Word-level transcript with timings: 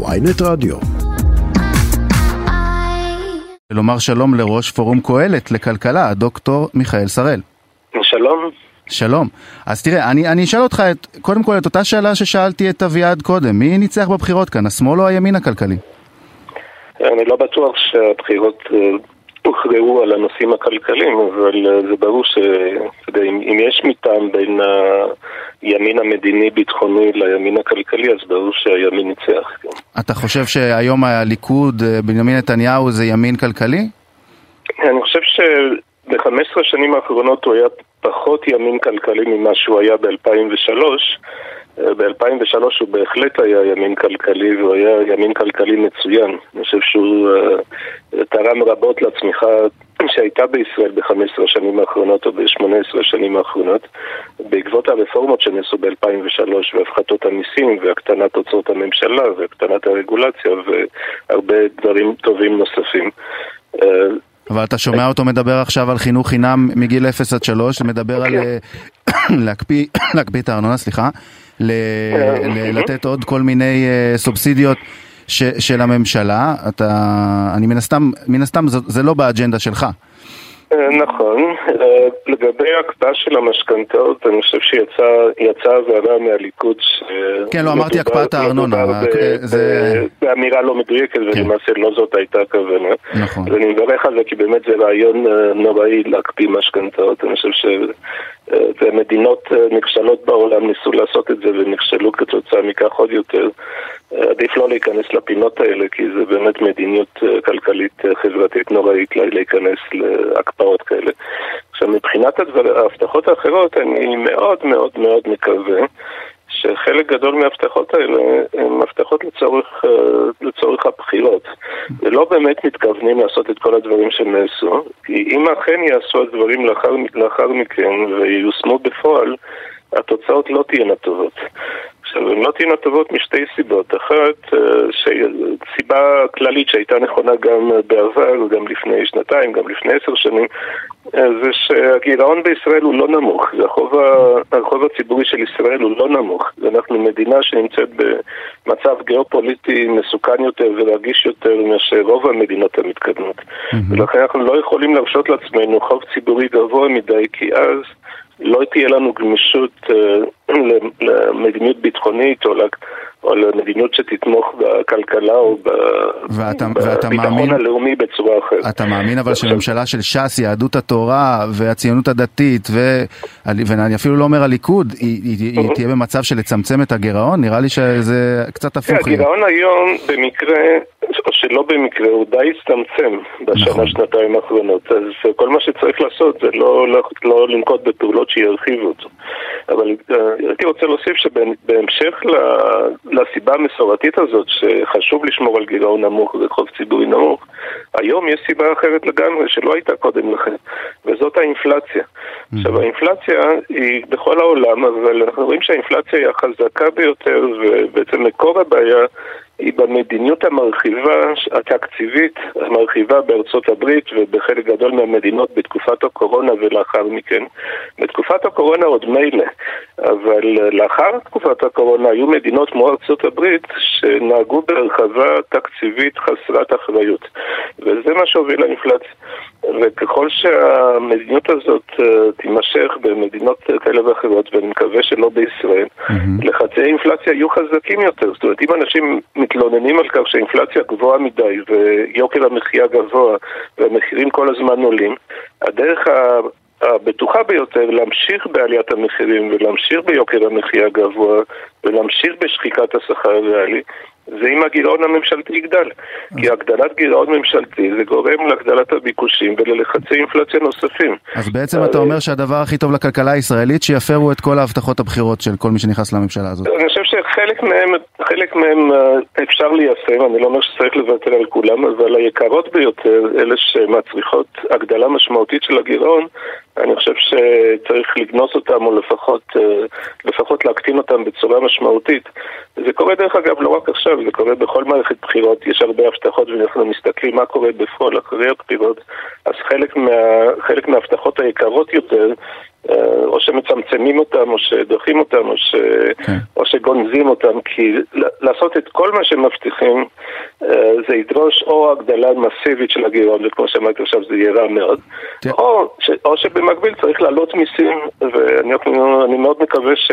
ויינט 0.00 0.42
רדיו. 0.42 0.76
לומר 3.70 3.98
שלום 3.98 4.34
לראש 4.34 4.70
פורום 4.70 5.00
קהלת 5.00 5.50
לכלכלה, 5.50 6.08
הדוקטור 6.08 6.68
מיכאל 6.74 7.06
שראל. 7.06 7.40
שלום. 8.02 8.50
שלום. 8.86 9.28
אז 9.66 9.82
תראה, 9.82 10.10
אני, 10.10 10.28
אני 10.28 10.44
אשאל 10.44 10.60
אותך 10.60 10.82
את, 10.90 11.06
קודם 11.20 11.42
כל 11.42 11.58
את 11.58 11.64
אותה 11.64 11.84
שאלה 11.84 12.14
ששאלתי 12.14 12.70
את 12.70 12.82
אביעד 12.82 13.22
קודם, 13.22 13.58
מי 13.58 13.78
ניצח 13.78 14.08
בבחירות 14.08 14.50
כאן, 14.50 14.66
השמאל 14.66 15.00
או 15.00 15.06
הימין 15.06 15.34
הכלכלי? 15.36 15.76
אני 17.00 17.24
לא 17.24 17.36
בטוח 17.36 17.74
שהבחירות 17.76 18.62
אה, 18.72 18.78
הוכרעו 19.46 20.02
על 20.02 20.12
הנושאים 20.12 20.52
הכלכליים, 20.52 21.18
אבל 21.18 21.66
אה, 21.68 21.80
זה 21.80 21.96
ברור 21.98 22.22
שאם 22.24 23.58
יש 23.68 23.82
מטעם 23.84 24.32
בין 24.32 24.60
הימין 25.62 25.98
המדיני-ביטחוני 25.98 27.12
לימין 27.12 27.58
הכלכלי, 27.58 28.12
אז 28.12 28.28
ברור 28.28 28.50
שהימין 28.52 29.08
ניצח. 29.08 29.48
כן. 29.62 29.68
אתה 30.00 30.14
חושב 30.14 30.44
שהיום 30.44 31.04
הליכוד, 31.04 31.82
אה, 31.82 32.02
בנימין 32.02 32.36
נתניהו, 32.36 32.90
זה 32.90 33.04
ימין 33.04 33.36
כלכלי? 33.36 33.88
אני 34.82 35.00
חושב 35.02 35.18
שב-15 35.22 36.60
שנים 36.62 36.94
האחרונות 36.94 37.44
הוא 37.44 37.54
היה 37.54 37.66
פחות 38.02 38.48
ימין 38.48 38.78
כלכלי 38.78 39.24
ממה 39.26 39.54
שהוא 39.54 39.80
היה 39.80 39.96
ב-2003. 39.96 40.82
ב-2003 41.76 42.64
הוא 42.80 42.88
בהחלט 42.88 43.40
היה 43.40 43.64
ימין 43.72 43.94
כלכלי 43.94 44.56
והוא 44.56 44.74
היה 44.74 45.02
ימין 45.02 45.34
כלכלי 45.34 45.76
מצוין. 45.76 46.36
אני 46.54 46.64
חושב 46.64 46.78
שהוא 46.80 47.30
uh, 47.30 48.24
תרם 48.30 48.62
רבות 48.62 49.02
לצמיחה 49.02 49.46
שהייתה 50.08 50.46
בישראל 50.46 50.90
ב-15 50.90 51.44
השנים 51.44 51.78
האחרונות 51.78 52.26
או 52.26 52.32
ב-18 52.32 53.00
השנים 53.00 53.36
האחרונות 53.36 53.88
בעקבות 54.40 54.88
הרפורמות 54.88 55.40
שנעשו 55.40 55.78
ב-2003 55.78 56.54
והפחתות 56.74 57.24
המיסים 57.24 57.78
והקטנת 57.82 58.36
הוצאות 58.36 58.70
הממשלה 58.70 59.32
והקטנת 59.36 59.86
הרגולציה 59.86 60.52
והרבה 61.28 61.56
דברים 61.82 62.14
טובים 62.14 62.58
נוספים. 62.58 63.10
אבל 64.50 64.64
אתה 64.64 64.78
שומע 64.78 65.06
אותו 65.06 65.24
מדבר 65.24 65.58
עכשיו 65.58 65.90
על 65.90 65.98
חינוך 65.98 66.28
חינם 66.28 66.70
מגיל 66.76 67.06
0 67.06 67.32
עד 67.32 67.44
3, 67.44 67.82
מדבר 67.82 68.22
על 68.24 68.36
אוקיי. 68.36 68.58
אה, 69.08 69.36
להקפיא 70.14 70.40
את 70.40 70.48
הארנונה, 70.48 70.76
סליחה, 70.76 71.08
אה, 71.60 72.72
לתת 72.72 73.04
עוד 73.04 73.24
כל 73.24 73.42
מיני 73.42 73.84
אה, 73.84 74.18
סובסידיות 74.18 74.78
של 75.58 75.80
הממשלה. 75.80 76.54
אתה, 76.68 77.52
אני 77.56 77.66
מן 77.66 77.76
הסתם, 77.76 78.10
מן 78.26 78.42
הסתם 78.42 78.66
זה 78.68 79.02
לא 79.02 79.14
באג'נדה 79.14 79.58
שלך. 79.58 79.86
אה, 80.72 80.88
נכון. 80.88 81.42
אה, 81.68 82.08
לגבי 82.26 82.72
ההקפאה 82.76 83.14
של 83.14 83.36
המשכנתאות, 83.36 84.26
אני 84.26 84.42
חושב 84.42 84.58
שיצאה 84.60 85.76
הבהרה 85.76 86.18
מהליכוד 86.18 86.76
ש... 86.80 87.02
כן, 87.50 87.64
לא, 87.64 87.72
אמרתי 87.72 88.00
הקפאת 88.00 88.34
הארנונה. 88.34 88.76
זה 89.40 90.32
אמירה 90.32 90.62
לא 90.62 90.74
מדויקת, 90.74 91.14
כן. 91.14 91.22
ולמעשה 91.22 91.72
לא 91.76 91.90
זאת 91.96 92.14
הייתה 92.14 92.40
הכוונה. 92.40 92.88
נכון. 93.22 93.52
ואני 93.52 93.66
מברך 93.66 94.06
על 94.06 94.14
זה, 94.16 94.24
כי 94.26 94.34
באמת 94.34 94.62
זה 94.68 94.84
רעיון 94.84 95.26
אה, 95.26 95.54
נוראי 95.54 96.02
להקפיא 96.02 96.48
משכנתאות. 96.48 97.24
אני 97.24 97.36
חושב 97.36 97.48
שמדינות 98.80 99.48
נכשלות 99.70 100.24
בעולם 100.24 100.66
ניסו 100.66 100.92
לעשות 100.92 101.30
את 101.30 101.36
זה 101.38 101.48
ונכשלו 101.48 102.12
כתוצאה 102.12 102.62
מכך 102.62 102.92
עוד 102.92 103.10
יותר. 103.10 103.48
עדיף 104.30 104.56
לא 104.56 104.68
להיכנס 104.68 105.12
לפינות 105.12 105.60
האלה, 105.60 105.88
כי 105.92 106.02
זה 106.18 106.24
באמת 106.24 106.62
מדיניות 106.62 107.20
כלכלית 107.44 108.02
חברתית 108.22 108.70
נוראית 108.70 109.16
להיכנס 109.16 109.78
להקפאה. 109.92 110.62
השפעות 110.62 110.82
כאלה. 110.82 111.10
עכשיו, 111.70 111.88
מבחינת 111.88 112.34
ההבטחות 112.76 113.28
האחרות, 113.28 113.76
אני 113.76 114.16
מאוד 114.16 114.58
מאוד 114.64 114.90
מאוד 114.96 115.22
מקווה 115.26 115.80
שחלק 116.62 117.12
גדול 117.12 117.34
מההבטחות 117.34 117.94
האלה 117.94 118.22
הן 118.54 118.80
הבטחות 118.82 119.24
לצורך, 119.24 119.84
אה, 119.84 119.90
לצורך 120.40 120.86
הבחירות. 120.86 121.48
ולא 122.00 122.24
באמת 122.30 122.64
מתכוונים 122.64 123.20
לעשות 123.20 123.50
את 123.50 123.58
כל 123.58 123.74
הדברים 123.74 124.10
שנעשו, 124.10 124.84
כי 125.04 125.28
אם 125.30 125.44
אכן 125.48 125.80
יעשו 125.88 126.22
הדברים 126.22 126.66
לאחר, 126.66 126.90
לאחר 127.14 127.48
מכן 127.48 128.12
וייושמו 128.20 128.78
בפועל, 128.78 129.36
התוצאות 129.92 130.50
לא 130.50 130.64
תהיינה 130.68 130.94
טובות. 130.94 131.32
עכשיו, 132.02 132.30
הן 132.30 132.42
לא 132.42 132.50
תהיינה 132.50 132.76
טובות 132.76 133.12
משתי 133.12 133.44
סיבות. 133.56 133.94
אחת, 133.96 134.54
אה, 134.54 134.58
סיבה 135.76 136.26
כללית 136.34 136.68
שהייתה 136.68 136.98
נכונה 136.98 137.32
גם 137.40 137.70
בעבר, 137.86 138.46
גם 138.50 138.68
לפני 138.68 139.06
שנתיים, 139.06 139.52
גם 139.52 139.68
לפני 139.68 139.92
עשר 139.92 140.14
שנים, 140.14 140.46
אה, 141.14 141.26
זה 141.42 141.50
שהגירעון 141.52 142.42
בישראל 142.42 142.82
הוא 142.82 142.94
לא 142.94 143.08
נמוך. 143.08 143.46
זה 143.56 143.64
החוב, 143.64 143.92
החוב 144.52 144.84
הציבורי 144.84 145.24
של 145.24 145.38
ישראל 145.38 145.80
הוא 145.80 145.96
לא 145.96 146.08
נמוך. 146.08 146.50
אנחנו 146.68 146.98
מדינה 146.98 147.36
שנמצאת 147.42 147.88
במצב 147.96 148.96
גיאופוליטי 149.06 149.86
מסוכן 149.86 150.44
יותר 150.44 150.70
ורגיש 150.76 151.26
יותר 151.26 151.56
מאשר 151.56 152.00
רוב 152.00 152.26
המדינות 152.26 152.78
המתקדמות. 152.78 153.36
Mm-hmm. 153.36 153.76
ולכן 153.90 154.18
אנחנו 154.18 154.44
לא 154.44 154.60
יכולים 154.60 154.94
להרשות 154.94 155.28
לעצמנו 155.28 155.80
חוב 155.80 156.02
ציבורי 156.14 156.48
גבוה 156.48 156.88
מדי, 156.88 157.24
כי 157.32 157.54
אז... 157.54 158.01
לא 158.42 158.60
תהיה 158.72 158.88
לנו 158.88 159.12
גמישות 159.12 159.70
uh, 159.84 159.92
למדיניות 161.00 161.76
ביטחונית 161.80 162.44
או, 162.44 162.54
או 163.24 163.34
למדיניות 163.34 163.94
שתתמוך 163.94 164.54
בכלכלה 164.58 165.32
או 165.32 165.58
בביטחון 166.28 167.50
הלאומי 167.50 167.96
בצורה 167.96 168.38
אחרת. 168.38 168.66
אתה 168.68 168.84
מאמין 168.86 169.18
אבל 169.18 169.34
שממשלה 169.34 169.86
של 169.86 170.00
ש"ס, 170.00 170.38
יהדות 170.38 170.76
התורה 170.76 171.46
והציונות 171.52 172.08
הדתית 172.08 172.68
ו... 172.70 172.78
ואני 173.66 173.94
אפילו 173.94 174.16
לא 174.16 174.24
אומר 174.24 174.42
הליכוד, 174.42 174.92
היא, 175.00 175.20
היא, 175.24 175.60
היא 175.60 175.70
תהיה 175.74 175.88
במצב 175.88 176.22
של 176.22 176.36
לצמצם 176.36 176.82
את 176.82 176.92
הגירעון? 176.92 177.40
נראה 177.40 177.60
לי 177.60 177.68
שזה 177.68 178.44
קצת 178.54 178.76
הפוך. 178.76 178.98
הגירעון 179.06 179.44
היום 179.46 179.96
במקרה 180.08 180.58
שלא 181.42 181.62
במקרה, 181.62 182.08
הוא 182.08 182.26
די 182.30 182.50
הצטמצם 182.50 183.18
בשנה-שנתיים 183.44 184.32
נכון. 184.32 184.42
האחרונות. 184.42 184.92
אז 184.92 185.32
כל 185.36 185.48
מה 185.48 185.60
שצריך 185.60 186.00
לעשות 186.00 186.38
זה 186.40 186.48
לא, 186.54 186.88
לא, 186.88 187.02
לא 187.24 187.48
לנקוט 187.48 187.88
בפעולות 187.88 188.30
שירחיבו 188.30 188.88
אותו. 188.88 189.08
אבל 189.68 189.96
uh, 190.10 190.14
הייתי 190.48 190.66
רוצה 190.66 190.86
להוסיף 190.86 191.16
שבהמשך 191.16 192.20
לסיבה 193.04 193.54
המסורתית 193.54 194.18
הזאת, 194.18 194.46
שחשוב 194.48 195.24
לשמור 195.24 195.56
על 195.56 195.66
גירעון 195.66 196.04
נמוך 196.04 196.34
וחוב 196.34 196.68
ציבורי 196.76 197.06
נמוך, 197.06 197.46
היום 197.98 198.28
יש 198.28 198.40
סיבה 198.46 198.72
אחרת 198.72 199.06
לגמרי 199.06 199.48
שלא 199.48 199.74
הייתה 199.74 199.96
קודם 199.96 200.34
לכן, 200.34 200.56
וזאת 201.04 201.36
האינפלציה. 201.36 202.02
Mm-hmm. 202.02 202.56
עכשיו, 202.56 202.80
האינפלציה 202.80 203.40
היא 203.68 204.04
בכל 204.08 204.38
העולם, 204.40 204.84
אבל 204.84 205.22
אנחנו 205.22 205.44
רואים 205.44 205.62
שהאינפלציה 205.62 206.18
היא 206.18 206.28
החזקה 206.28 206.90
ביותר, 206.90 207.46
ובעצם 207.60 208.22
מקור 208.22 208.60
הבעיה 208.60 209.06
היא 209.62 209.72
במדיניות 209.76 210.44
המרחיבה 210.44 211.32
התקציבית, 211.52 212.34
המרחיבה 212.56 213.20
בארצות 213.20 213.68
הברית 213.68 214.04
ובחלק 214.16 214.64
גדול 214.66 214.92
מהמדינות 214.92 215.50
בתקופת 215.56 216.04
הקורונה 216.04 216.52
ולאחר 216.52 217.04
מכן. 217.04 217.42
בתקופת 217.98 218.44
הקורונה 218.44 218.86
עוד 218.86 219.04
מילא, 219.08 219.44
אבל 219.98 220.42
לאחר 220.72 221.18
תקופת 221.24 221.64
הקורונה 221.64 222.08
היו 222.08 222.26
מדינות 222.26 222.70
כמו 222.70 222.88
ארצות 222.88 223.24
הברית 223.24 223.66
שנהגו 223.78 224.62
בהרחבה 224.62 225.42
תקציבית 225.48 226.18
חסרת 226.18 226.74
אחריות. 226.74 227.28
וזה 227.78 228.14
מה 228.14 228.26
שהוביל 228.26 228.60
לאינפלציה. 228.60 229.12
וככל 229.82 230.28
שהמדיניות 230.28 231.50
הזאת 231.50 231.82
uh, 231.92 232.02
תימשך 232.42 232.90
במדינות 233.00 233.58
כאלה 233.84 234.08
ואחרות, 234.08 234.54
ואני 234.54 234.66
מקווה 234.66 235.02
שלא 235.02 235.28
בישראל, 235.28 235.86
mm-hmm. 235.86 236.12
לחצי 236.42 236.80
אינפלציה 236.80 237.32
יהיו 237.32 237.48
חזקים 237.48 238.00
יותר. 238.00 238.32
זאת 238.32 238.42
אומרת, 238.42 238.62
אם 238.62 238.74
אנשים 238.74 239.20
מתלוננים 239.56 239.98
על 239.98 240.08
כך 240.08 240.20
שהאינפלציה 240.26 240.82
גבוהה 240.88 241.18
מדי 241.18 241.58
ויוקר 241.68 242.46
המחיה 242.46 242.86
גבוה 242.86 243.36
והמחירים 243.78 244.30
כל 244.30 244.54
הזמן 244.54 244.82
עולים, 244.82 245.14
הדרך 245.62 245.98
הבטוחה 246.82 247.42
ביותר 247.42 247.90
להמשיך 247.90 248.46
בעליית 248.46 248.92
המחירים 248.92 249.50
ולהמשיך 249.52 250.00
ביוקר 250.04 250.46
המחיה 250.46 250.88
גבוה 250.88 251.42
ולהמשיך 251.84 252.32
בשחיקת 252.40 252.94
השכר 252.94 253.30
הריאלי 253.30 253.82
זה 254.26 254.48
אם 254.48 254.62
הגירעון 254.66 255.04
הממשלתי 255.04 255.52
יגדל. 255.56 255.88
כי 256.40 256.50
הגדלת 256.50 256.96
גירעון 256.96 257.36
ממשלתי 257.36 257.90
זה 257.98 258.04
גורם 258.04 258.46
להגדלת 258.48 258.92
הביקושים 258.92 259.54
וללחצי 259.58 260.14
אינפלציה 260.14 260.60
נוספים. 260.60 261.16
אז 261.34 261.52
בעצם 261.52 261.78
אתה 261.84 261.98
אומר 261.98 262.18
שהדבר 262.20 262.54
הכי 262.54 262.78
טוב 262.78 262.92
לכלכלה 262.92 263.30
הישראלית 263.32 263.82
שיפרו 263.82 264.32
את 264.32 264.40
כל 264.40 264.58
ההבטחות 264.58 265.00
הבחירות 265.00 265.40
של 265.40 265.50
כל 265.58 265.68
מי 265.70 265.78
שנכנס 265.78 266.12
לממשלה 266.12 266.50
הזאת. 266.50 266.66
אני 266.66 266.88
חושב 266.88 267.02
שחלק 267.04 267.62
מהם, 267.62 267.90
חלק 268.28 268.56
מהם 268.56 268.92
אה, 268.92 269.42
אפשר 269.42 269.68
ליישם, 269.68 270.24
אני 270.26 270.40
לא 270.40 270.46
אומר 270.46 270.60
שצריך 270.60 270.96
לוותר 270.96 271.34
על 271.34 271.44
כולם, 271.44 271.84
אבל 271.84 272.16
היקרות 272.16 272.72
ביותר, 272.72 273.22
אלה 273.38 273.54
שמצריכות 273.56 274.46
הגדלה 274.70 275.08
משמעותית 275.08 275.62
של 275.62 275.78
הגירעון, 275.78 276.26
אני 276.76 276.96
חושב 276.96 277.12
שצריך 277.16 278.08
לגנוס 278.16 278.54
אותם 278.54 278.86
או 278.86 278.98
לפחות, 278.98 279.42
אה, 279.56 279.62
לפחות 280.24 280.64
להקטין 280.64 280.98
אותם 280.98 281.24
בצורה 281.24 281.60
משמעותית. 281.60 281.71
זה 282.76 282.92
קורה 282.92 283.14
דרך 283.14 283.36
אגב 283.36 283.60
לא 283.60 283.68
רק 283.68 283.88
עכשיו, 283.88 284.24
זה 284.24 284.30
קורה 284.30 284.54
בכל 284.54 284.84
מערכת 284.84 285.16
בחירות, 285.22 285.66
יש 285.66 285.82
הרבה 285.82 286.08
הבטחות 286.08 286.48
ואנחנו 286.50 286.86
מסתכלים 286.86 287.36
מה 287.36 287.46
קורה 287.46 287.68
בפועל 287.76 288.18
אחרי 288.18 288.50
הבחירות, 288.50 289.00
אז 289.44 289.54
חלק, 289.68 289.96
מה, 289.96 290.10
חלק 290.60 290.88
מההבטחות 290.88 291.40
היקרות 291.40 291.94
יותר 291.94 292.32
אה, 292.90 293.24
או 293.24 293.40
שמצמצמים 293.40 294.18
אותם, 294.18 294.50
או 294.50 294.58
שדוחים 294.58 295.18
אותם, 295.18 295.48
או, 295.48 295.56
ש... 295.56 295.74
כן. 296.26 296.36
או 296.56 296.66
שגונזים 296.66 297.28
אותם, 297.28 297.60
כי 297.64 297.94
לעשות 298.40 298.76
את 298.76 298.88
כל 298.88 299.12
מה 299.12 299.24
שמבטיחים 299.24 300.04
אה, 300.62 300.92
זה 301.08 301.16
ידרוש 301.16 301.64
או 301.66 301.92
הגדלה 301.92 302.28
מסיבית 302.32 302.90
של 302.90 303.04
הגירעון, 303.04 303.46
וכמו 303.46 303.68
שאמרתי 303.68 304.02
עכשיו 304.02 304.20
זה 304.28 304.34
יהיה 304.34 304.52
רע 304.52 304.68
מאוד, 304.68 305.00
כן. 305.42 305.50
או, 305.50 305.94
ש... 305.98 306.10
או 306.24 306.36
שבמקביל 306.36 306.94
צריך 307.00 307.22
להעלות 307.22 307.54
מיסים, 307.54 307.98
ואני 308.20 309.36
מאוד 309.36 309.56
מקווה 309.60 309.96
ש... 309.96 310.10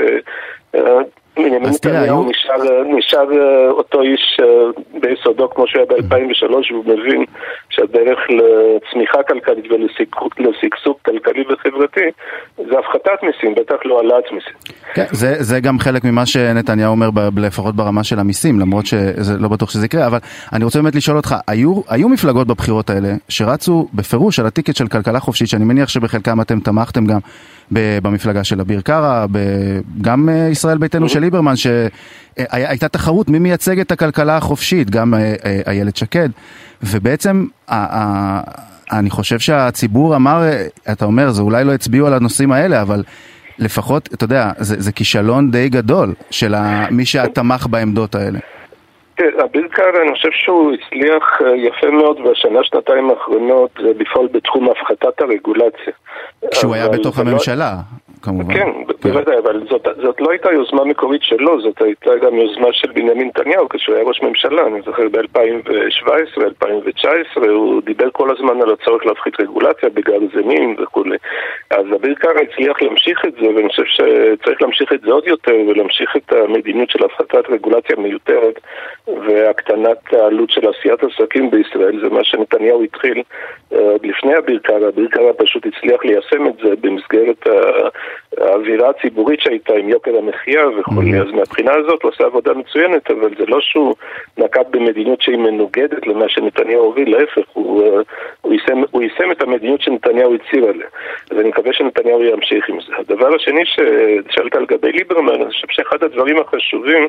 אה, 1.65 1.71
בנימין 1.71 1.73
נתניהו 1.73 2.29
נשאר, 2.29 2.83
נשאר 2.83 3.27
אותו 3.69 4.01
איש 4.01 4.37
ביסודו 5.01 5.49
כמו 5.49 5.67
שהוא 5.67 5.81
היה 5.89 6.01
ב-2003 6.01 6.73
והוא 6.73 6.85
מבין 6.85 7.25
שהדרך 7.69 8.19
לצמיחה 8.29 9.23
כלכלית 9.23 9.65
ולשגשוג 9.71 10.97
כלכלי 11.05 11.43
וחברתי 11.49 12.09
זה 12.69 12.79
הפחתת 12.79 13.23
מיסים, 13.23 13.55
בטח 13.55 13.75
לא 13.85 13.97
העלאת 13.97 14.23
מיסים. 14.33 14.53
כן, 14.93 15.05
זה, 15.11 15.35
זה 15.39 15.59
גם 15.59 15.79
חלק 15.79 16.03
ממה 16.03 16.25
שנתניהו 16.25 16.91
אומר 16.91 17.09
לפחות 17.37 17.75
ברמה 17.75 18.03
של 18.03 18.19
המיסים, 18.19 18.59
למרות 18.59 18.85
שזה 18.85 19.37
לא 19.39 19.47
בטוח 19.47 19.69
שזה 19.69 19.85
יקרה, 19.85 20.07
אבל 20.07 20.17
אני 20.53 20.63
רוצה 20.63 20.81
באמת 20.81 20.95
לשאול 20.95 21.17
אותך, 21.17 21.35
היו, 21.47 21.81
היו 21.89 22.09
מפלגות 22.09 22.47
בבחירות 22.47 22.89
האלה 22.89 23.09
שרצו 23.29 23.87
בפירוש 23.93 24.39
על 24.39 24.45
הטיקט 24.45 24.75
של 24.75 24.87
כלכלה 24.87 25.19
חופשית, 25.19 25.47
שאני 25.47 25.65
מניח 25.65 25.89
שבחלקם 25.89 26.41
אתם 26.41 26.59
תמכתם 26.59 27.05
גם 27.05 27.19
במפלגה 27.71 28.43
של 28.43 28.61
אביר 28.61 28.81
קארה, 28.81 29.25
גם 30.01 30.29
אה, 30.29 30.47
ישראל 30.51 30.77
ביתנו 30.77 31.05
mm-hmm. 31.05 31.09
של 31.09 31.19
ליברמן, 31.19 31.53
שהייתה 31.55 32.87
תחרות 32.87 33.29
מי 33.29 33.39
מייצג 33.39 33.79
את 33.79 33.91
הכלכלה 33.91 34.37
החופשית, 34.37 34.89
גם 34.89 35.13
אה, 35.13 35.33
אה, 35.45 35.61
איילת 35.67 35.95
שקד, 35.95 36.29
ובעצם 36.83 37.45
אני 38.91 39.09
חושב 39.09 39.39
שהציבור 39.39 40.15
אמר, 40.15 40.41
אתה 40.91 41.05
אומר, 41.05 41.29
זה 41.29 41.41
אולי 41.41 41.63
לא 41.63 41.73
הצביעו 41.73 42.07
על 42.07 42.13
הנושאים 42.13 42.51
האלה, 42.51 42.81
אבל 42.81 43.03
לפחות, 43.59 44.09
אתה 44.13 44.23
יודע, 44.23 44.51
זה, 44.57 44.75
זה 44.81 44.91
כישלון 44.91 45.51
די 45.51 45.69
גדול 45.69 46.13
של 46.31 46.55
מי 46.91 47.05
שתמך 47.05 47.67
בעמדות 47.69 48.15
האלה. 48.15 48.39
כן, 49.15 49.29
אביר 49.43 49.67
קארה, 49.71 50.01
אני 50.03 50.13
חושב 50.13 50.29
שהוא 50.31 50.73
הצליח 50.73 51.23
יפה 51.55 51.91
מאוד 51.91 52.17
בשנה, 52.31 52.59
שנתיים 52.63 53.09
האחרונות 53.09 53.69
לפעול 53.77 54.27
בתחום 54.31 54.69
הפחתת 54.69 55.21
הרגולציה. 55.21 55.93
כשהוא 56.51 56.75
היה 56.75 56.89
בתוך 56.89 57.19
לא- 57.19 57.23
הממשלה. 57.23 57.75
כמובן. 58.21 58.53
כן, 58.53 58.71
כן. 59.01 59.09
בוודאי, 59.09 59.37
אבל 59.37 59.61
זאת, 59.69 59.87
זאת 60.01 60.21
לא 60.21 60.31
הייתה 60.31 60.51
יוזמה 60.51 60.85
מקורית 60.85 61.23
שלו, 61.23 61.61
זאת 61.61 61.81
הייתה 61.81 62.15
גם 62.15 62.35
יוזמה 62.35 62.67
של 62.71 62.91
בנימין 62.91 63.27
נתניהו 63.27 63.69
כשהוא 63.69 63.95
היה 63.95 64.03
ראש 64.03 64.21
ממשלה, 64.21 64.67
אני 64.67 64.81
זוכר 64.85 65.07
ב-2017, 65.11 66.43
2019, 66.43 67.49
הוא 67.49 67.81
דיבר 67.85 68.09
כל 68.11 68.31
הזמן 68.31 68.61
על 68.61 68.73
הצורך 68.73 69.05
להפחית 69.05 69.41
רגולציה 69.41 69.89
בגרזנים 69.89 70.75
וכולי. 70.79 71.17
אז 71.69 71.85
אביר 71.95 72.15
קארה 72.15 72.41
הצליח 72.41 72.81
להמשיך 72.81 73.25
את 73.25 73.33
זה, 73.41 73.47
ואני 73.55 73.69
חושב 73.69 73.85
שצריך 73.85 74.61
להמשיך 74.61 74.93
את 74.93 75.01
זה 75.01 75.11
עוד 75.11 75.27
יותר, 75.27 75.55
ולהמשיך 75.67 76.15
את 76.15 76.33
המדיניות 76.33 76.89
של 76.89 77.05
הפחתת 77.05 77.49
רגולציה 77.49 77.95
מיותרת 77.97 78.59
והקטנת 79.07 80.13
העלות 80.13 80.49
של 80.49 80.61
עשיית 80.69 81.03
עסקים 81.03 81.51
בישראל, 81.51 81.99
זה 82.03 82.09
מה 82.09 82.23
שנתניהו 82.23 82.83
התחיל 82.83 83.23
אה, 83.73 83.79
עוד 83.79 84.05
לפני 84.05 84.37
אביר 84.37 84.59
קארה, 84.59 84.87
אביר 84.87 85.07
קארה 85.11 85.33
פשוט 85.33 85.65
הצליח 85.65 86.05
ליישם 86.05 86.47
את 86.47 86.53
זה 86.63 86.75
במסגרת 86.81 87.47
האווירה 88.39 88.89
הציבורית 88.89 89.41
שהייתה 89.41 89.73
עם 89.73 89.89
יוקר 89.89 90.17
המחיה 90.17 90.69
וכולי, 90.79 91.19
mm-hmm. 91.19 91.21
אז 91.21 91.31
מהבחינה 91.31 91.71
הזאת 91.75 92.03
הוא 92.03 92.11
עושה 92.11 92.23
עבודה 92.25 92.53
מצוינת, 92.53 93.11
אבל 93.11 93.29
זה 93.37 93.45
לא 93.47 93.57
שהוא 93.61 93.95
נקט 94.37 94.67
במדיניות 94.71 95.21
שהיא 95.21 95.37
מנוגדת 95.37 96.07
למה 96.07 96.29
שנתניהו 96.29 96.85
הוביל, 96.85 97.17
להפך, 97.17 97.49
הוא, 97.53 97.83
אה, 97.83 98.01
הוא, 98.41 98.53
יישם, 98.53 98.81
הוא 98.91 99.01
יישם 99.01 99.31
את 99.31 99.41
המדיניות 99.41 99.81
שנתניהו 99.81 100.35
הצהיר 100.35 100.65
עליה, 100.65 100.87
ואני 101.31 101.49
מקווה 101.49 101.73
שנתניהו 101.73 102.23
ימשיך 102.23 102.69
עם 102.69 102.77
זה. 102.87 102.93
הדבר 102.97 103.35
השני 103.35 103.65
ששאלת 103.65 104.55
על 104.55 104.65
גבי 104.65 104.91
ליברמן, 104.91 105.41
אני 105.41 105.51
חושב 105.51 105.67
שאחד 105.71 106.03
הדברים 106.03 106.37
החשובים 106.37 107.07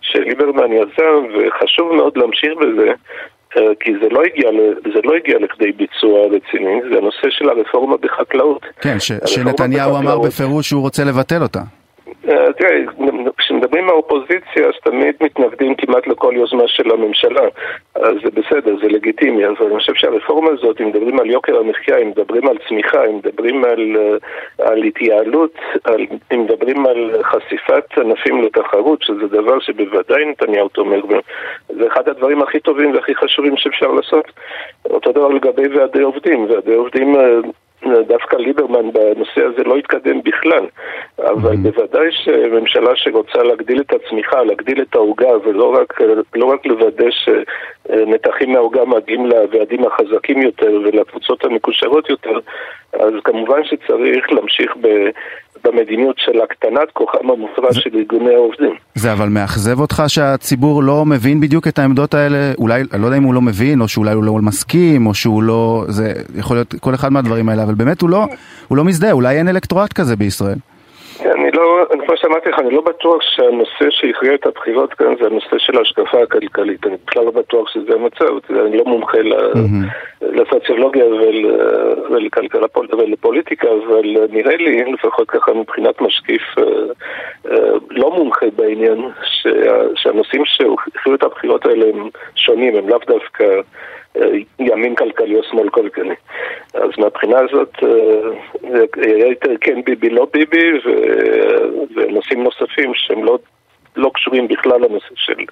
שליברמן 0.00 0.72
יזם, 0.72 1.26
וחשוב 1.34 1.92
מאוד 1.92 2.16
להמשיך 2.16 2.52
בזה, 2.56 2.92
כי 3.80 3.92
זה 4.02 4.08
לא 4.10 4.22
הגיע, 4.22 4.50
זה 4.94 5.00
לא 5.04 5.14
הגיע 5.16 5.38
לכדי 5.38 5.72
ביצוע 5.72 6.20
רציני, 6.26 6.80
זה 6.90 6.98
הנושא 6.98 7.30
של 7.30 7.48
הרפורמה 7.48 7.96
בחקלאות. 7.96 8.62
כן, 8.80 8.98
ש, 8.98 9.12
שנתניהו 9.26 9.98
אמר 9.98 10.18
בפירוש 10.18 10.68
שהוא 10.68 10.82
רוצה 10.82 11.04
לבטל 11.04 11.42
אותה. 11.42 11.60
אה, 12.28 12.52
תראה, 12.58 12.76
כשמדברים 13.62 13.86
מהאופוזיציה 13.86 14.66
אז 14.66 14.74
תמיד 14.84 15.14
מתנגדים 15.20 15.74
כמעט 15.74 16.06
לכל 16.06 16.32
יוזמה 16.36 16.68
של 16.68 16.90
הממשלה. 16.90 17.48
אז 17.94 18.14
זה 18.24 18.30
בסדר, 18.30 18.76
זה 18.82 18.88
לגיטימי, 18.88 19.46
אבל 19.46 19.66
אני 19.66 19.78
חושב 19.78 19.94
שהרפורמה 19.94 20.50
הזאת, 20.50 20.80
אם 20.80 20.88
מדברים 20.88 21.20
על 21.20 21.30
יוקר 21.30 21.58
המחיה, 21.58 21.98
אם 21.98 22.08
מדברים 22.08 22.48
על 22.48 22.56
צמיחה, 22.68 23.04
אם 23.04 23.16
מדברים 23.16 23.64
על, 23.64 23.96
אה, 23.96 24.66
על 24.66 24.82
התייעלות, 24.82 25.54
על, 25.84 26.06
אם 26.34 26.44
מדברים 26.44 26.86
על 26.86 27.22
חשיפת 27.22 27.98
ענפים 27.98 28.42
לתחרות, 28.42 29.02
שזה 29.02 29.26
דבר 29.26 29.60
שבוודאי 29.60 30.24
נתניהו 30.24 30.68
תומך 30.68 31.04
בו, 31.04 31.16
זה 31.68 31.86
אחד 31.86 32.08
הדברים 32.08 32.42
הכי 32.42 32.60
טובים 32.60 32.94
והכי 32.94 33.14
חשובים 33.14 33.56
שאפשר 33.56 33.92
לעשות. 33.92 34.24
אותו 34.90 35.12
דבר 35.12 35.28
לגבי 35.28 35.68
ועדי 35.68 36.02
עובדים, 36.02 36.46
ועדי 36.50 36.74
עובדים 36.74 37.16
אה, 37.16 37.40
דווקא 38.06 38.36
ליברמן 38.36 38.92
בנושא 38.92 39.44
הזה 39.44 39.62
לא 39.64 39.76
התקדם 39.76 40.22
בכלל, 40.22 40.66
אבל 41.18 41.52
mm-hmm. 41.52 41.56
בוודאי 41.56 42.08
שממשלה 42.12 42.90
שרוצה 42.96 43.42
להגדיל 43.42 43.80
את 43.80 43.92
הצמיחה, 43.92 44.42
להגדיל 44.42 44.82
את 44.82 44.94
העוגה 44.94 45.30
ולא 45.44 45.74
רק, 45.74 46.00
לא 46.34 46.46
רק 46.46 46.66
לוודא 46.66 47.06
שנתחים 47.10 48.52
מהעוגה 48.52 48.84
מגיעים 48.84 49.26
לוועדים 49.26 49.84
החזקים 49.84 50.42
יותר 50.42 50.72
ולקבוצות 50.84 51.44
המקושרות 51.44 52.10
יותר, 52.10 52.38
אז 52.92 53.12
כמובן 53.24 53.64
שצריך 53.64 54.32
להמשיך 54.32 54.76
ב... 54.80 54.88
במדיניות 55.64 56.16
של 56.18 56.40
הקטנת 56.40 56.90
כוחם 56.92 57.30
המופרע 57.30 57.72
של 57.72 57.90
ארגוני 57.94 58.34
העובדים. 58.34 58.74
זה 58.94 59.12
אבל 59.12 59.28
מאכזב 59.28 59.80
אותך 59.80 60.02
שהציבור 60.08 60.82
לא 60.82 61.04
מבין 61.06 61.40
בדיוק 61.40 61.68
את 61.68 61.78
העמדות 61.78 62.14
האלה? 62.14 62.52
אולי, 62.58 62.82
אני 62.92 63.02
לא 63.02 63.06
יודע 63.06 63.16
אם 63.16 63.22
הוא 63.22 63.34
לא 63.34 63.40
מבין, 63.40 63.80
או 63.80 63.88
שאולי 63.88 64.14
הוא 64.14 64.24
לא 64.24 64.32
מסכים, 64.34 65.06
או 65.06 65.14
שהוא 65.14 65.42
לא... 65.42 65.84
זה 65.88 66.12
יכול 66.38 66.56
להיות 66.56 66.74
כל 66.80 66.94
אחד 66.94 67.12
מהדברים 67.12 67.48
האלה, 67.48 67.62
אבל 67.62 67.74
באמת 67.74 68.00
הוא 68.00 68.10
לא, 68.10 68.26
הוא 68.68 68.76
לא 68.76 68.84
מזדהה, 68.84 69.12
אולי 69.12 69.38
אין 69.38 69.48
אלקטורט 69.48 69.92
כזה 69.92 70.16
בישראל. 70.16 70.58
אני 71.92 72.06
כמו 72.06 72.16
שאמרתי 72.16 72.48
לך, 72.48 72.58
אני 72.58 72.70
לא 72.70 72.80
בטוח 72.80 73.22
שהנושא 73.22 73.90
שהכריע 73.90 74.34
את 74.34 74.46
הבחירות 74.46 74.94
כאן 74.94 75.14
זה 75.20 75.26
הנושא 75.26 75.58
של 75.58 75.78
ההשקפה 75.78 76.22
הכלכלית. 76.22 76.86
אני 76.86 76.96
בכלל 77.06 77.24
לא 77.24 77.30
בטוח 77.30 77.68
שזה 77.68 77.94
המצב, 77.94 78.50
אני 78.66 78.76
לא 78.76 78.84
מומחה 78.84 79.18
לסוציולוגיה 80.22 81.04
ולכלכלה 82.10 82.66
ולפוליטיקה, 82.76 83.68
אבל 83.68 84.16
נראה 84.30 84.56
לי, 84.56 84.92
לפחות 84.92 85.30
ככה 85.30 85.52
מבחינת 85.52 86.00
משקיף 86.00 86.42
אה, 86.58 86.64
אה, 87.50 87.70
לא 87.90 88.10
מומחה 88.10 88.46
בעניין, 88.56 89.08
שהנושאים 89.94 90.42
שהכריעו 90.44 91.14
את 91.14 91.22
הבחירות 91.22 91.66
האלה 91.66 91.86
הם 91.94 92.08
שונים, 92.34 92.76
הם 92.76 92.88
לאו 92.88 92.98
דווקא... 93.06 93.44
ימין 94.58 94.94
כלכלי 94.94 95.36
או 95.36 95.42
שמאל 95.50 95.68
כלכלי. 95.68 96.14
אז 96.74 96.90
מהבחינה 96.98 97.38
הזאת 97.38 97.72
אה, 97.82 98.80
היה 98.96 99.26
יותר 99.26 99.50
כן 99.60 99.80
ביבי 99.86 100.10
לא 100.10 100.26
ביבי 100.32 100.72
ונושאים 101.96 102.42
נוספים 102.42 102.92
שהם 102.94 103.24
לא, 103.24 103.38
לא 103.96 104.10
קשורים 104.14 104.48
בכלל 104.48 104.76
לנושא 104.76 105.14
של, 105.14 105.44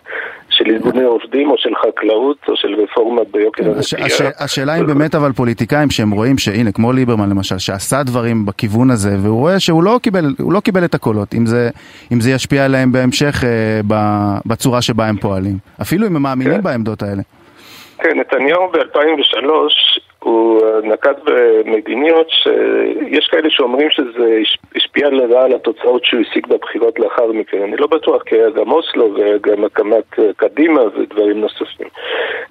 של 0.49 0.65
ארגוני 0.71 1.03
עובדים 1.05 1.51
או 1.51 1.59
של 1.59 1.71
חקלאות 1.75 2.37
או 2.49 2.57
של 2.57 2.75
רפורמה 2.75 3.23
ביוקר 3.33 3.65
המחיה. 3.67 4.07
הש, 4.07 4.21
השאלה 4.39 4.81
אם 4.81 4.87
באמת 4.87 5.15
אבל 5.15 5.33
פוליטיקאים 5.33 5.91
שהם 5.91 6.11
רואים 6.11 6.39
שהנה 6.39 6.73
כמו 6.73 6.93
ליברמן 6.93 7.31
למשל 7.31 7.59
שעשה 7.59 8.03
דברים 8.03 8.47
בכיוון 8.47 8.91
הזה 8.91 9.11
והוא 9.23 9.39
רואה 9.39 9.61
שהוא 9.61 9.83
לא 9.83 10.01
קיבל, 10.03 10.35
לא 10.39 10.61
קיבל 10.61 10.85
את 10.85 10.95
הקולות 10.95 11.35
אם 11.35 11.47
זה, 11.47 11.71
אם 12.13 12.21
זה 12.21 12.31
ישפיע 12.31 12.65
עליהם 12.65 12.93
בהמשך 12.93 13.45
אה, 13.45 13.81
בצורה 14.47 14.83
שבה 14.83 15.07
הם 15.07 15.17
פועלים 15.17 15.59
אפילו 15.83 16.07
אם 16.07 16.17
הם 16.17 16.23
מאמינים 16.23 16.55
כן. 16.55 16.63
בעמדות 16.63 17.03
האלה. 17.03 17.23
כן, 18.03 18.19
נתניהו 18.19 18.69
ב-2003 18.73 20.10
הוא 20.25 20.61
אה, 20.65 20.81
נקט 20.83 21.19
במדיניות 21.25 22.31
שיש 22.31 23.29
כאלה 23.31 23.51
שאומרים 23.51 23.91
שזה 23.91 24.39
השפיע 24.77 25.11
לרעה 25.11 25.45
על 25.45 25.55
התוצאות 25.55 26.05
שהוא 26.05 26.21
השיג 26.21 26.47
בבחירות 26.47 26.99
לאחר 26.99 27.33
מכן. 27.33 27.63
אני 27.63 27.77
לא 27.77 27.87
בטוח, 27.87 28.23
כי 28.23 28.35
היה 28.35 28.51
גם 28.51 28.73
אוסלו 28.73 29.15
וגם 29.15 29.65
הקמת 29.65 30.19
אה, 30.19 30.25
קדימה 30.37 30.83
ודברים 30.83 31.41
נוספים. 31.41 31.89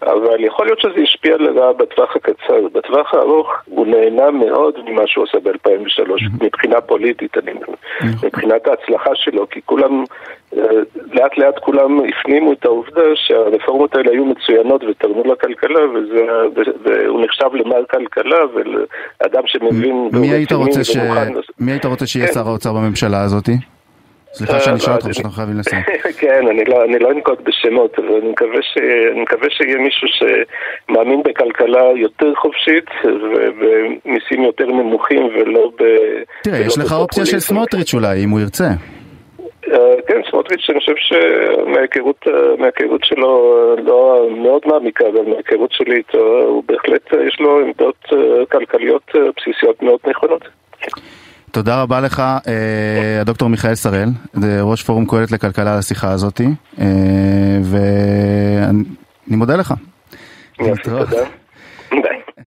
אבל 0.02 0.44
יכול 0.44 0.66
להיות 0.66 0.80
שזה 0.80 1.02
השפיע 1.04 1.38
לרעה 1.38 1.74
בטווח 1.74 2.16
הקצר. 2.16 2.68
בטווח 2.74 3.14
הארוך 3.14 3.52
הוא 3.66 3.88
נהנה 3.88 4.32
מאוד 4.32 4.80
ממה 4.86 5.08
שהוא 5.08 5.24
עושה 5.24 5.40
ב-2003, 5.40 6.12
מבחינה 6.42 6.82
פוליטית, 6.82 7.38
אני 7.38 7.52
אומר, 7.52 7.78
מבחינת 8.24 8.68
ההצלחה 8.68 9.16
שלו, 9.16 9.50
כי 9.50 9.62
כולם... 9.66 10.04
לאט 11.14 11.38
לאט 11.38 11.60
כולם 11.60 12.00
הפנימו 12.10 12.54
את 12.54 12.66
העובדה 12.66 13.02
שהרפורמות 13.16 13.96
האלה 13.96 14.12
היו 14.12 14.26
מצוינות 14.26 14.84
ותרמו 14.84 15.24
לכלכלה 15.24 15.80
וזה, 15.94 16.26
והוא 16.84 17.22
נחשב 17.22 17.50
למר 17.60 17.84
כלכלה 17.92 18.38
ולאדם 18.54 19.44
שמבין 19.46 20.10
מי 20.14 20.32
היית 20.32 20.52
רוצה, 20.52 20.84
ש... 20.84 20.98
מי 21.60 21.72
היית 21.72 21.86
רוצה 21.86 22.08
שיהיה 22.08 22.28
כן. 22.28 22.34
שר 22.34 22.48
האוצר 22.48 22.74
בממשלה 22.74 23.22
הזאתי? 23.22 23.58
סליחה 24.34 24.60
שאני 24.60 24.80
שואל 24.80 24.96
אותך, 24.96 25.08
פשוט 25.08 25.26
אנחנו 25.26 25.36
חייבים 25.38 25.58
לסיים. 25.60 25.82
כן, 26.22 26.42
לא, 26.68 26.84
אני 26.84 27.00
לא 27.00 27.12
אנקוט 27.12 27.40
בשמות, 27.44 28.00
אבל 28.00 28.08
אני 28.22 28.30
מקווה 29.22 29.50
שיהיה 29.50 29.78
מישהו 29.78 30.08
שמאמין 30.08 31.24
בכלכלה 31.24 31.84
יותר 31.96 32.34
חופשית 32.36 32.86
ובמיסים 33.04 34.44
יותר 34.44 34.66
נמוכים 34.66 35.24
ולא 35.24 35.72
ב... 35.80 35.84
תראה, 36.44 36.60
יש 36.60 36.78
לך 36.78 36.92
אופציה 36.92 37.26
של 37.26 37.40
סמוטריץ' 37.40 37.94
אולי, 37.94 38.24
אם 38.24 38.30
הוא 38.30 38.40
ירצה. 38.40 38.68
אה, 39.72 39.78
כן, 40.08 40.22
סמוטריץ', 40.30 40.70
אני 40.70 40.80
חושב 40.80 40.94
שמההיכרות 40.98 43.04
שלו, 43.04 43.56
לא 43.86 44.28
מאוד 44.44 44.62
מעמיקה, 44.66 45.06
אבל 45.14 45.22
מההיכרות 45.30 45.72
שלי 45.72 45.96
איתו, 45.96 46.42
הוא 46.42 46.64
בהחלט, 46.68 47.14
יש 47.28 47.40
לו 47.40 47.60
עמדות 47.60 48.06
כלכליות 48.52 49.12
בסיסיות 49.38 49.84
מאוד 49.84 50.00
נכונות. 50.10 50.42
תודה 51.52 51.82
רבה 51.82 52.02
לך, 52.02 52.24
הדוקטור 53.22 53.50
מיכאל 53.50 53.76
שראל, 53.76 54.10
ראש 54.62 54.84
פורום 54.84 55.06
קהלת 55.06 55.32
לכלכלה 55.32 55.74
על 55.74 55.80
השיחה 55.80 56.12
הזאתי, 56.12 56.48
ואני 57.64 58.84
מודה 59.28 59.56
לך. 59.56 59.74
תודה. 60.84 61.39